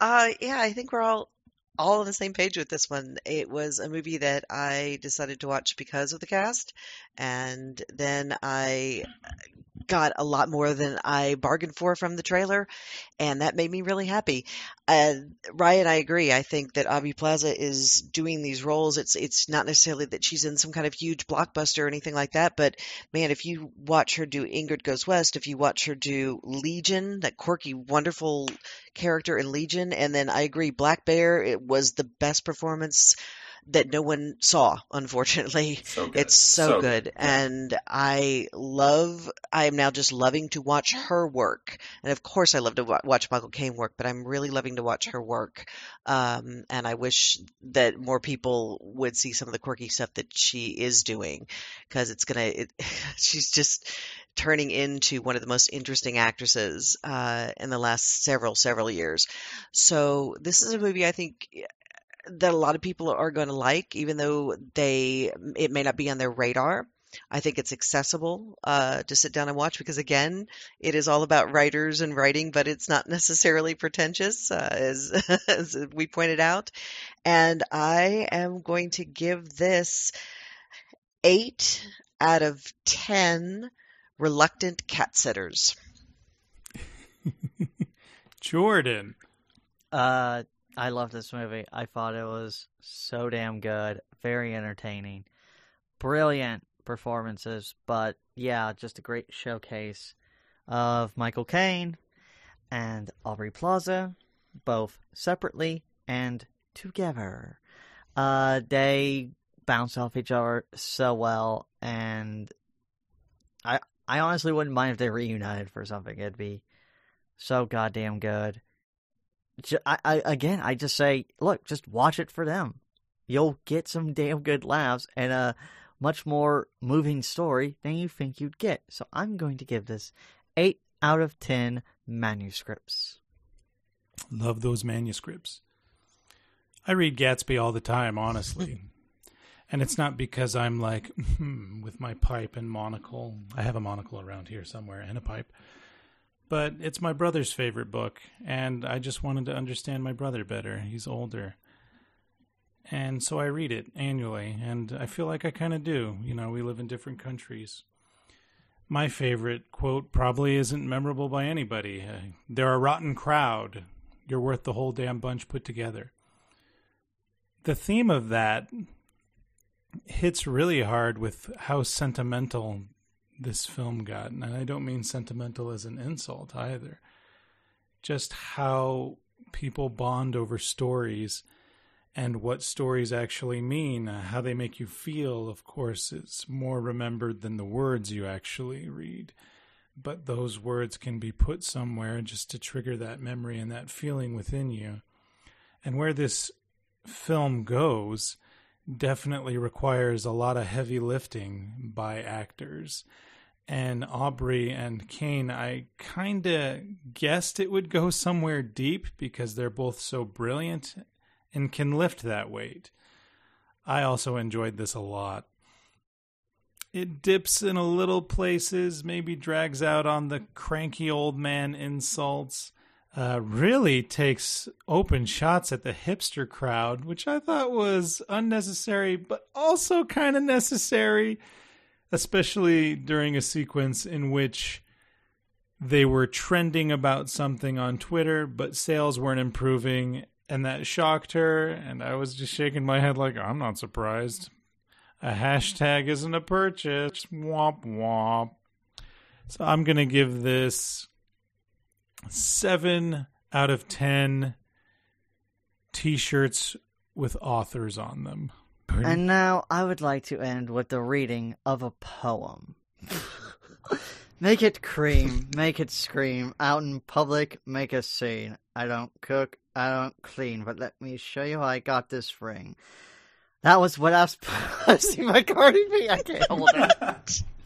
Uh, 0.00 0.28
yeah, 0.40 0.60
I 0.60 0.72
think 0.72 0.92
we're 0.92 1.00
all 1.00 1.30
all 1.78 2.00
on 2.00 2.06
the 2.06 2.12
same 2.12 2.32
page 2.32 2.58
with 2.58 2.68
this 2.68 2.90
one. 2.90 3.16
It 3.24 3.48
was 3.48 3.78
a 3.78 3.88
movie 3.88 4.18
that 4.18 4.44
I 4.50 4.98
decided 5.00 5.40
to 5.40 5.48
watch 5.48 5.76
because 5.76 6.12
of 6.12 6.20
the 6.20 6.26
cast, 6.26 6.74
and 7.16 7.80
then 7.94 8.36
I 8.42 9.04
got 9.92 10.14
a 10.16 10.24
lot 10.24 10.48
more 10.48 10.72
than 10.72 10.98
I 11.04 11.34
bargained 11.34 11.76
for 11.76 11.94
from 11.96 12.16
the 12.16 12.22
trailer, 12.22 12.66
and 13.18 13.42
that 13.42 13.54
made 13.54 13.70
me 13.70 13.82
really 13.82 14.06
happy. 14.06 14.46
Uh, 14.88 15.12
Ryan, 15.52 15.86
I 15.86 15.96
agree. 15.96 16.32
I 16.32 16.40
think 16.40 16.72
that 16.72 16.86
Abby 16.86 17.12
Plaza 17.12 17.54
is 17.54 18.00
doing 18.00 18.40
these 18.40 18.64
roles. 18.64 18.96
It's 18.96 19.16
it's 19.16 19.50
not 19.50 19.66
necessarily 19.66 20.06
that 20.06 20.24
she's 20.24 20.46
in 20.46 20.56
some 20.56 20.72
kind 20.72 20.86
of 20.86 20.94
huge 20.94 21.26
blockbuster 21.26 21.84
or 21.84 21.88
anything 21.88 22.14
like 22.14 22.32
that, 22.32 22.56
but 22.56 22.76
man, 23.12 23.30
if 23.30 23.44
you 23.44 23.70
watch 23.76 24.16
her 24.16 24.24
do 24.24 24.46
Ingrid 24.46 24.82
Goes 24.82 25.06
West, 25.06 25.36
if 25.36 25.46
you 25.46 25.58
watch 25.58 25.84
her 25.84 25.94
do 25.94 26.40
Legion, 26.42 27.20
that 27.20 27.36
quirky, 27.36 27.74
wonderful 27.74 28.48
character 28.94 29.36
in 29.36 29.52
Legion, 29.52 29.92
and 29.92 30.14
then 30.14 30.30
I 30.30 30.40
agree, 30.40 30.70
Black 30.70 31.04
Bear, 31.04 31.42
it 31.42 31.60
was 31.60 31.92
the 31.92 32.04
best 32.04 32.46
performance 32.46 33.14
that 33.68 33.92
no 33.92 34.02
one 34.02 34.36
saw, 34.40 34.78
unfortunately. 34.92 35.80
So. 35.84 36.10
It's 36.14 36.34
so, 36.34 36.66
So 36.68 36.80
good. 36.80 37.04
good. 37.04 37.12
And 37.16 37.76
I 37.86 38.48
love, 38.52 39.30
I 39.52 39.66
am 39.66 39.76
now 39.76 39.90
just 39.90 40.12
loving 40.12 40.48
to 40.50 40.60
watch 40.60 40.94
her 40.94 41.26
work. 41.26 41.78
And 42.02 42.10
of 42.12 42.22
course, 42.22 42.54
I 42.54 42.58
love 42.58 42.74
to 42.76 42.98
watch 43.04 43.30
Michael 43.30 43.50
Caine 43.50 43.76
work, 43.76 43.94
but 43.96 44.06
I'm 44.06 44.26
really 44.26 44.50
loving 44.50 44.76
to 44.76 44.82
watch 44.82 45.10
her 45.10 45.22
work. 45.22 45.66
Um, 46.06 46.64
and 46.70 46.86
I 46.86 46.94
wish 46.94 47.38
that 47.70 47.98
more 47.98 48.20
people 48.20 48.78
would 48.82 49.16
see 49.16 49.32
some 49.32 49.48
of 49.48 49.52
the 49.52 49.58
quirky 49.58 49.88
stuff 49.88 50.12
that 50.14 50.36
she 50.36 50.66
is 50.66 51.02
doing 51.04 51.46
because 51.88 52.10
it's 52.10 52.24
going 52.24 52.52
to, 52.52 52.60
it, 52.62 52.72
she's 53.16 53.50
just 53.50 53.88
turning 54.34 54.70
into 54.70 55.20
one 55.20 55.36
of 55.36 55.42
the 55.42 55.48
most 55.48 55.68
interesting 55.72 56.18
actresses 56.18 56.96
uh, 57.04 57.50
in 57.58 57.70
the 57.70 57.78
last 57.78 58.24
several, 58.24 58.54
several 58.54 58.90
years. 58.90 59.26
So 59.72 60.36
this 60.40 60.62
is 60.62 60.72
a 60.72 60.78
movie 60.78 61.06
I 61.06 61.12
think 61.12 61.48
that 62.26 62.54
a 62.54 62.56
lot 62.56 62.74
of 62.74 62.80
people 62.80 63.10
are 63.10 63.30
going 63.30 63.48
to 63.48 63.54
like, 63.54 63.96
even 63.96 64.16
though 64.16 64.56
they 64.74 65.32
it 65.56 65.70
may 65.70 65.82
not 65.82 65.96
be 65.96 66.10
on 66.10 66.18
their 66.18 66.30
radar. 66.30 66.86
I 67.30 67.40
think 67.40 67.58
it's 67.58 67.74
accessible 67.74 68.58
uh, 68.64 69.02
to 69.02 69.14
sit 69.14 69.32
down 69.32 69.48
and 69.48 69.56
watch 69.56 69.76
because 69.76 69.98
again, 69.98 70.46
it 70.80 70.94
is 70.94 71.08
all 71.08 71.22
about 71.22 71.52
writers 71.52 72.00
and 72.00 72.16
writing, 72.16 72.52
but 72.52 72.68
it's 72.68 72.88
not 72.88 73.06
necessarily 73.08 73.74
pretentious, 73.74 74.50
uh, 74.50 74.68
as 74.70 75.40
as 75.48 75.76
we 75.92 76.06
pointed 76.06 76.40
out. 76.40 76.70
And 77.24 77.62
I 77.70 78.28
am 78.32 78.62
going 78.62 78.90
to 78.90 79.04
give 79.04 79.56
this 79.56 80.12
eight 81.22 81.86
out 82.20 82.42
of 82.42 82.64
ten 82.84 83.70
reluctant 84.18 84.86
cat 84.86 85.16
sitters. 85.16 85.76
Jordan. 88.40 89.14
Uh, 89.90 90.44
I 90.76 90.88
love 90.88 91.10
this 91.10 91.32
movie. 91.32 91.66
I 91.72 91.86
thought 91.86 92.14
it 92.14 92.24
was 92.24 92.66
so 92.80 93.28
damn 93.28 93.60
good, 93.60 94.00
very 94.22 94.54
entertaining, 94.54 95.24
brilliant 95.98 96.66
performances. 96.84 97.74
But 97.86 98.16
yeah, 98.34 98.72
just 98.72 98.98
a 98.98 99.02
great 99.02 99.26
showcase 99.30 100.14
of 100.66 101.16
Michael 101.16 101.44
Caine 101.44 101.96
and 102.70 103.10
Aubrey 103.24 103.50
Plaza, 103.50 104.14
both 104.64 104.98
separately 105.14 105.82
and 106.08 106.46
together. 106.74 107.58
Uh, 108.16 108.60
they 108.66 109.30
bounce 109.66 109.96
off 109.98 110.16
each 110.16 110.30
other 110.30 110.64
so 110.74 111.14
well, 111.14 111.68
and 111.80 112.50
I 113.64 113.80
I 114.08 114.20
honestly 114.20 114.52
wouldn't 114.52 114.74
mind 114.74 114.92
if 114.92 114.98
they 114.98 115.10
reunited 115.10 115.70
for 115.70 115.84
something. 115.84 116.18
It'd 116.18 116.36
be 116.36 116.62
so 117.36 117.66
goddamn 117.66 118.18
good. 118.18 118.60
I, 119.86 119.98
I 120.04 120.22
again, 120.24 120.60
I 120.60 120.74
just 120.74 120.96
say, 120.96 121.26
look, 121.40 121.64
just 121.64 121.88
watch 121.88 122.18
it 122.18 122.30
for 122.30 122.44
them. 122.44 122.80
You'll 123.26 123.58
get 123.64 123.88
some 123.88 124.12
damn 124.12 124.40
good 124.40 124.64
laughs 124.64 125.06
and 125.16 125.32
a 125.32 125.54
much 126.00 126.26
more 126.26 126.68
moving 126.80 127.22
story 127.22 127.76
than 127.82 127.94
you 127.94 128.08
think 128.08 128.40
you'd 128.40 128.58
get. 128.58 128.82
So 128.90 129.06
I'm 129.12 129.36
going 129.36 129.56
to 129.58 129.64
give 129.64 129.86
this 129.86 130.12
eight 130.56 130.80
out 131.00 131.20
of 131.20 131.38
ten 131.38 131.82
manuscripts. 132.06 133.20
Love 134.30 134.60
those 134.60 134.84
manuscripts. 134.84 135.60
I 136.86 136.92
read 136.92 137.16
Gatsby 137.16 137.62
all 137.62 137.72
the 137.72 137.80
time, 137.80 138.18
honestly. 138.18 138.80
and 139.72 139.80
it's 139.80 139.96
not 139.96 140.16
because 140.16 140.56
I'm 140.56 140.80
like, 140.80 141.10
hmm, 141.38 141.80
with 141.80 142.00
my 142.00 142.14
pipe 142.14 142.56
and 142.56 142.68
monocle. 142.68 143.38
I 143.56 143.62
have 143.62 143.76
a 143.76 143.80
monocle 143.80 144.20
around 144.20 144.48
here 144.48 144.64
somewhere 144.64 145.00
and 145.00 145.16
a 145.16 145.22
pipe. 145.22 145.52
But 146.52 146.74
it's 146.80 147.00
my 147.00 147.14
brother's 147.14 147.50
favorite 147.50 147.90
book, 147.90 148.20
and 148.46 148.84
I 148.84 148.98
just 148.98 149.22
wanted 149.22 149.46
to 149.46 149.56
understand 149.56 150.04
my 150.04 150.12
brother 150.12 150.44
better. 150.44 150.80
He's 150.80 151.06
older. 151.06 151.54
And 152.90 153.22
so 153.22 153.40
I 153.40 153.46
read 153.46 153.72
it 153.72 153.86
annually, 153.96 154.58
and 154.62 154.94
I 155.00 155.06
feel 155.06 155.24
like 155.24 155.46
I 155.46 155.50
kind 155.50 155.72
of 155.72 155.82
do. 155.82 156.18
You 156.22 156.34
know, 156.34 156.50
we 156.50 156.60
live 156.60 156.78
in 156.78 156.88
different 156.88 157.18
countries. 157.18 157.84
My 158.86 159.08
favorite 159.08 159.72
quote 159.72 160.12
probably 160.12 160.56
isn't 160.56 160.86
memorable 160.86 161.30
by 161.30 161.46
anybody. 161.46 162.02
Uh, 162.02 162.32
They're 162.50 162.74
a 162.74 162.78
rotten 162.78 163.14
crowd. 163.14 163.84
You're 164.28 164.38
worth 164.38 164.64
the 164.64 164.74
whole 164.74 164.92
damn 164.92 165.20
bunch 165.20 165.48
put 165.48 165.64
together. 165.64 166.12
The 167.64 167.74
theme 167.74 168.10
of 168.10 168.28
that 168.28 168.68
hits 170.04 170.46
really 170.46 170.82
hard 170.82 171.16
with 171.16 171.50
how 171.60 171.82
sentimental 171.82 172.82
this 173.38 173.66
film 173.66 174.04
got. 174.04 174.30
And 174.30 174.44
I 174.44 174.64
don't 174.64 174.84
mean 174.84 175.02
sentimental 175.02 175.70
as 175.70 175.84
an 175.84 175.98
insult 175.98 176.54
either. 176.54 177.00
Just 178.02 178.32
how 178.32 179.18
people 179.52 179.88
bond 179.88 180.34
over 180.34 180.58
stories 180.58 181.42
and 182.14 182.42
what 182.42 182.62
stories 182.62 183.12
actually 183.12 183.62
mean, 183.62 184.08
uh, 184.08 184.20
how 184.20 184.40
they 184.40 184.54
make 184.54 184.78
you 184.78 184.86
feel. 184.86 185.48
Of 185.48 185.64
course, 185.64 186.12
it's 186.12 186.48
more 186.48 186.80
remembered 186.80 187.40
than 187.40 187.56
the 187.56 187.64
words 187.64 188.12
you 188.12 188.26
actually 188.26 188.88
read. 188.88 189.32
But 189.96 190.26
those 190.26 190.58
words 190.58 190.96
can 190.96 191.18
be 191.18 191.32
put 191.32 191.62
somewhere 191.62 192.20
just 192.22 192.50
to 192.50 192.58
trigger 192.58 192.96
that 192.96 193.20
memory 193.20 193.58
and 193.58 193.70
that 193.70 193.90
feeling 193.90 194.34
within 194.34 194.70
you. 194.70 195.02
And 195.84 195.96
where 195.96 196.12
this 196.12 196.50
film 197.06 197.64
goes 197.64 198.36
definitely 198.96 199.56
requires 199.56 200.24
a 200.24 200.30
lot 200.32 200.56
of 200.56 200.66
heavy 200.66 200.98
lifting 200.98 201.92
by 201.94 202.20
actors. 202.20 203.04
And 203.68 204.04
Aubrey 204.04 204.70
and 204.70 205.08
Caine, 205.08 205.50
I 205.50 205.86
kind 205.96 206.44
of 206.46 206.80
guessed 207.14 207.60
it 207.60 207.70
would 207.70 207.90
go 207.90 208.10
somewhere 208.10 208.62
deep 208.62 209.06
because 209.16 209.54
they're 209.54 209.70
both 209.70 210.00
so 210.00 210.24
brilliant 210.24 210.96
and 211.54 211.70
can 211.70 211.92
lift 211.92 212.22
that 212.22 212.50
weight. 212.50 212.90
I 213.86 214.02
also 214.02 214.36
enjoyed 214.36 214.76
this 214.76 214.94
a 214.94 215.00
lot. 215.00 215.46
it 216.92 217.22
dips 217.22 217.62
in 217.62 217.76
a 217.76 217.82
little 217.82 218.20
places, 218.20 219.02
maybe 219.02 219.34
drags 219.34 219.82
out 219.82 220.06
on 220.06 220.28
the 220.28 220.40
cranky 220.54 221.10
old 221.10 221.38
man 221.38 221.74
insults. 221.74 222.72
Uh, 223.14 223.38
really 223.42 224.02
takes 224.02 224.68
open 224.88 225.26
shots 225.26 225.70
at 225.70 225.82
the 225.82 225.92
hipster 225.92 226.48
crowd, 226.48 227.04
which 227.04 227.28
I 227.28 227.40
thought 227.40 227.70
was 227.70 228.22
unnecessary, 228.26 229.16
but 229.16 229.42
also 229.54 230.02
kind 230.04 230.34
of 230.34 230.42
necessary, 230.42 231.38
especially 232.10 232.94
during 232.94 233.36
a 233.36 233.42
sequence 233.42 234.06
in 234.06 234.30
which 234.30 234.82
they 235.78 236.06
were 236.06 236.26
trending 236.26 236.90
about 236.90 237.28
something 237.28 237.78
on 237.78 237.98
Twitter, 237.98 238.46
but 238.46 238.76
sales 238.76 239.20
weren't 239.20 239.40
improving, 239.40 240.24
and 240.48 240.64
that 240.64 240.86
shocked 240.86 241.32
her. 241.32 241.68
And 241.68 242.02
I 242.02 242.14
was 242.14 242.34
just 242.34 242.54
shaking 242.54 242.86
my 242.86 243.00
head, 243.00 243.18
like, 243.18 243.36
I'm 243.36 243.58
not 243.58 243.78
surprised. 243.78 244.48
A 245.20 245.32
hashtag 245.32 246.08
isn't 246.08 246.34
a 246.34 246.40
purchase. 246.40 247.26
Womp 247.32 247.84
womp. 247.84 248.52
So 249.48 249.64
I'm 249.64 249.84
going 249.84 249.96
to 249.96 250.06
give 250.06 250.42
this 250.42 251.08
seven 252.28 253.26
out 253.52 253.70
of 253.70 253.88
10 253.88 254.54
t 255.92 256.16
shirts 256.16 256.76
with 257.14 257.36
authors 257.40 257.98
on 257.98 258.24
them. 258.24 258.52
And 258.88 259.26
now 259.26 259.64
I 259.70 259.84
would 259.84 260.00
like 260.00 260.24
to 260.24 260.40
end 260.40 260.68
with 260.68 260.88
the 260.88 261.00
reading 261.00 261.56
of 261.64 261.82
a 261.82 261.90
poem. 261.90 262.74
make 264.40 264.62
it 264.62 264.82
cream, 264.82 265.48
make 265.56 265.80
it 265.80 265.90
scream. 265.90 266.54
Out 266.60 266.82
in 266.82 267.00
public, 267.00 267.58
make 267.66 267.92
a 267.92 268.02
scene. 268.02 268.58
I 268.76 268.86
don't 268.86 269.10
cook, 269.20 269.58
I 269.74 269.90
don't 269.90 270.14
clean, 270.22 270.64
but 270.64 270.78
let 270.78 270.94
me 271.00 271.16
show 271.16 271.42
you 271.42 271.58
how 271.58 271.64
I 271.64 271.78
got 271.78 272.10
this 272.10 272.42
ring. 272.42 272.76
That 273.62 273.80
was 273.80 273.98
what 273.98 274.12
I 274.12 274.22
was 274.22 274.36
posting 274.42 275.26
my 275.26 275.42
Cardi 275.42 275.84
B. 275.90 276.08
I 276.10 276.22
can't 276.22 276.44
hold 276.50 276.70
it. 276.74 277.42